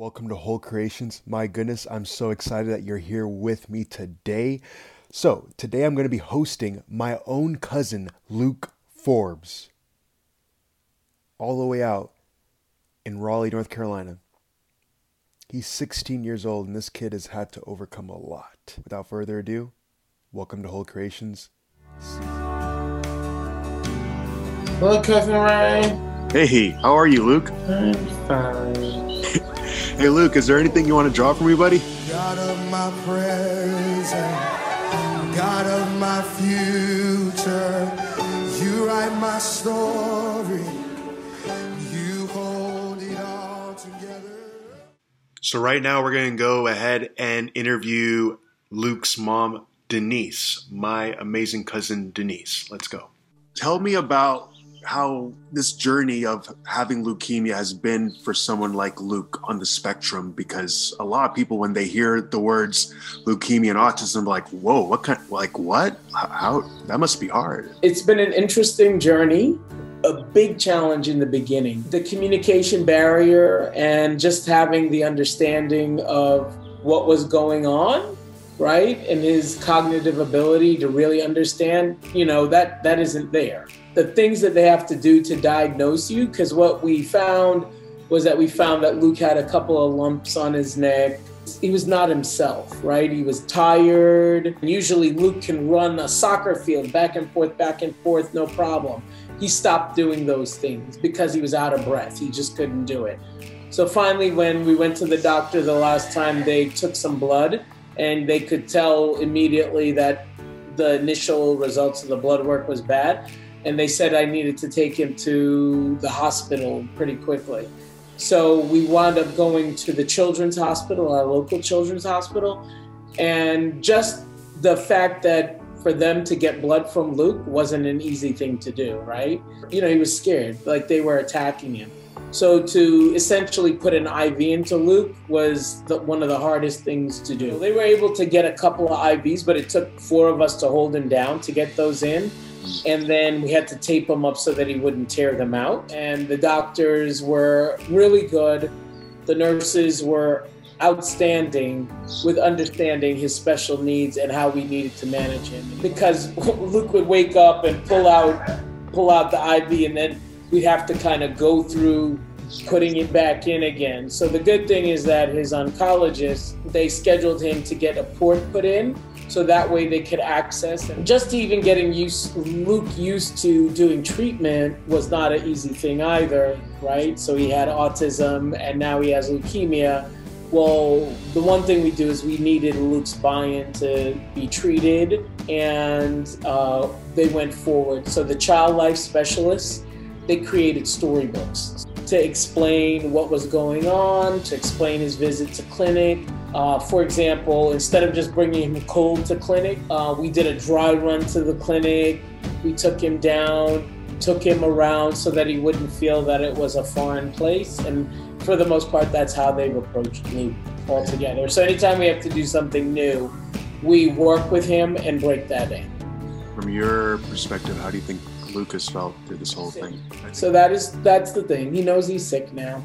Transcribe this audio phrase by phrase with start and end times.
[0.00, 1.20] Welcome to Whole Creations.
[1.26, 4.62] My goodness, I'm so excited that you're here with me today.
[5.12, 9.68] So, today I'm going to be hosting my own cousin, Luke Forbes,
[11.36, 12.12] all the way out
[13.04, 14.16] in Raleigh, North Carolina.
[15.50, 18.78] He's 16 years old, and this kid has had to overcome a lot.
[18.82, 19.72] Without further ado,
[20.32, 21.50] welcome to Whole Creations.
[24.78, 26.30] Hello, cousin Ryan.
[26.30, 26.70] Hey, hey.
[26.70, 27.50] how are you, Luke?
[27.68, 27.94] I'm
[28.26, 29.09] fine.
[30.00, 31.82] Hey, Luke, is there anything you want to draw for me, buddy?
[32.08, 34.34] God of my present,
[35.36, 37.92] God of my future,
[38.64, 40.64] you write my story,
[41.92, 44.38] you hold it all together.
[45.42, 48.38] So, right now, we're going to go ahead and interview
[48.70, 52.70] Luke's mom, Denise, my amazing cousin, Denise.
[52.70, 53.08] Let's go.
[53.54, 54.49] Tell me about
[54.84, 60.32] how this journey of having leukemia has been for someone like Luke on the spectrum
[60.32, 62.94] because a lot of people when they hear the words
[63.26, 68.02] leukemia and autism like whoa what kind like what how, that must be hard It's
[68.02, 69.58] been an interesting journey,
[70.04, 71.82] a big challenge in the beginning.
[71.90, 78.16] The communication barrier and just having the understanding of what was going on,
[78.58, 78.98] right?
[79.08, 83.66] And his cognitive ability to really understand, you know, that that isn't there.
[83.94, 87.66] The things that they have to do to diagnose you because what we found
[88.08, 91.20] was that we found that Luke had a couple of lumps on his neck.
[91.60, 93.10] He was not himself, right?
[93.10, 94.56] He was tired.
[94.62, 99.02] Usually, Luke can run a soccer field back and forth, back and forth, no problem.
[99.38, 102.18] He stopped doing those things because he was out of breath.
[102.18, 103.18] He just couldn't do it.
[103.70, 107.64] So finally, when we went to the doctor the last time, they took some blood
[107.96, 110.26] and they could tell immediately that
[110.76, 113.30] the initial results of the blood work was bad.
[113.64, 117.68] And they said I needed to take him to the hospital pretty quickly.
[118.16, 122.68] So we wound up going to the children's hospital, our local children's hospital.
[123.18, 124.24] And just
[124.62, 128.70] the fact that for them to get blood from Luke wasn't an easy thing to
[128.70, 129.42] do, right?
[129.70, 131.90] You know, he was scared, like they were attacking him.
[132.32, 137.18] So to essentially put an IV into Luke was the, one of the hardest things
[137.20, 137.58] to do.
[137.58, 140.56] They were able to get a couple of IVs, but it took four of us
[140.60, 142.30] to hold him down to get those in.
[142.86, 145.90] And then we had to tape him up so that he wouldn't tear them out.
[145.92, 148.70] And the doctors were really good.
[149.26, 150.48] The nurses were
[150.82, 151.90] outstanding
[152.24, 155.64] with understanding his special needs and how we needed to manage him.
[155.82, 158.60] Because Luke would wake up and pull out
[158.92, 160.20] pull out the IV and then
[160.50, 162.18] we'd have to kind of go through
[162.66, 164.10] putting it back in again.
[164.10, 168.40] So the good thing is that his oncologist, they scheduled him to get a port
[168.50, 168.98] put in
[169.30, 174.02] so that way they could access and just even getting used Luke used to doing
[174.02, 177.18] treatment was not an easy thing either, right?
[177.18, 180.10] So he had autism and now he has leukemia.
[180.50, 186.36] Well, the one thing we do is we needed Luke's buy-in to be treated, and
[186.44, 188.08] uh, they went forward.
[188.08, 189.84] So the child life specialists,
[190.26, 196.18] they created storybooks to explain what was going on, to explain his visit to clinic.
[196.54, 200.58] Uh, for example, instead of just bringing him cold to clinic, uh, we did a
[200.58, 202.20] dry run to the clinic.
[202.64, 203.88] We took him down,
[204.20, 207.78] took him around so that he wouldn't feel that it was a foreign place.
[207.78, 208.08] And
[208.42, 210.54] for the most part, that's how they've approached me
[210.88, 211.48] altogether.
[211.48, 213.32] So anytime we have to do something new,
[213.82, 215.88] we work with him and break that in.
[216.54, 218.20] from your perspective how do you think
[218.52, 219.98] lucas felt through this whole thing
[220.32, 221.72] So that is that's the thing.
[221.72, 222.82] He knows he's sick now.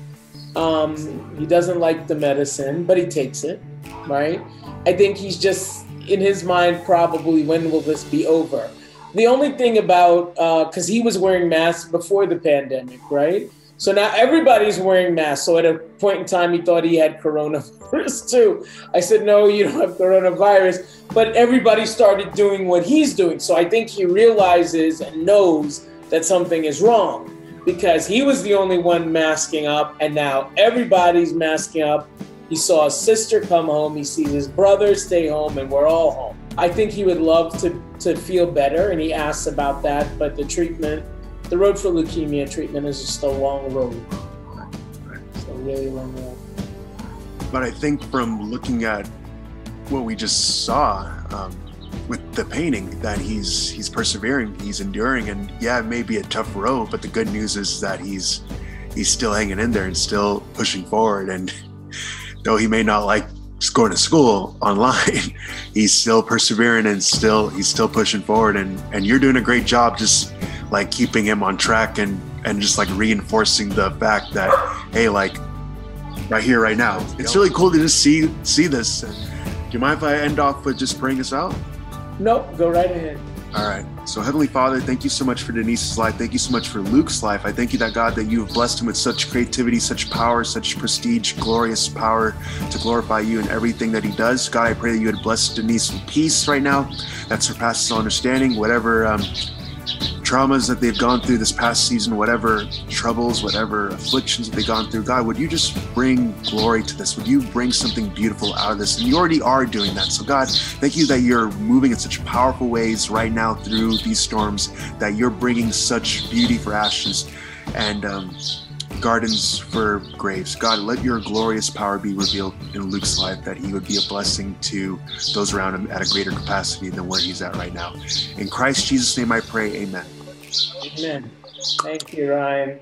[0.56, 3.62] Um, he doesn't like the medicine, but he takes it,
[4.08, 4.42] right?
[4.86, 8.70] I think he's just in his mind probably when will this be over?
[9.16, 10.36] The only thing about
[10.68, 13.50] because he was wearing masks before the pandemic, right?
[13.78, 15.46] So now everybody's wearing masks.
[15.46, 18.66] So at a point in time, he thought he had coronavirus too.
[18.94, 20.86] I said, no, you don't have coronavirus.
[21.14, 23.40] But everybody started doing what he's doing.
[23.40, 27.35] So I think he realizes and knows that something is wrong
[27.66, 29.96] because he was the only one masking up.
[30.00, 32.08] And now everybody's masking up.
[32.50, 33.96] He saw his sister come home.
[33.96, 36.38] He sees his brother stay home, and we're all home.
[36.58, 40.08] I think he would love to, to feel better, and he asks about that.
[40.20, 41.04] But the treatment,
[41.50, 44.00] the road for leukemia treatment is just a long road.
[45.34, 46.38] It's a really long road.
[47.52, 49.08] but i think from looking at
[49.90, 51.56] what we just saw um,
[52.08, 56.24] with the painting that he's he's persevering he's enduring and yeah it may be a
[56.24, 58.42] tough road but the good news is that he's
[58.94, 61.54] he's still hanging in there and still pushing forward and
[62.44, 63.26] though he may not like
[63.74, 65.34] going to school online
[65.74, 69.66] he's still persevering and still he's still pushing forward and and you're doing a great
[69.66, 70.34] job just
[70.72, 74.52] like keeping him on track and and just like reinforcing the fact that
[74.92, 75.36] hey like
[76.30, 77.06] right here, right now.
[77.18, 79.02] It's really cool to just see see this.
[79.02, 81.56] Do you mind if I end off with just praying us out?
[82.20, 83.20] Nope, go right ahead.
[83.56, 83.86] All right.
[84.06, 86.16] So, Heavenly Father, thank you so much for Denise's life.
[86.16, 87.46] Thank you so much for Luke's life.
[87.46, 90.44] I thank you that God that you have blessed him with such creativity, such power,
[90.44, 92.36] such prestige, glorious power
[92.70, 94.50] to glorify you in everything that he does.
[94.50, 96.90] God, I pray that you would bless Denise with peace right now
[97.30, 98.58] that surpasses all understanding.
[98.58, 99.22] Whatever um,
[100.26, 104.90] traumas that they've gone through this past season, whatever troubles, whatever afflictions that they've gone
[104.90, 107.16] through, God, would you just bring glory to this?
[107.16, 108.98] Would you bring something beautiful out of this?
[108.98, 110.06] And you already are doing that.
[110.06, 114.20] So, God, thank you that you're moving in such powerful ways right now through these
[114.20, 117.32] storms, that you're bringing such beauty for ashes.
[117.76, 118.36] And, um,
[119.02, 120.56] gardens for graves.
[120.56, 124.08] God, let your glorious power be revealed in Luke's life, that he would be a
[124.08, 125.00] blessing to
[125.34, 127.94] those around him at a greater capacity than where he's at right now.
[128.38, 130.06] In Christ Jesus' name I pray, amen.
[130.98, 131.32] Amen.
[131.82, 132.80] Thank you, Ryan.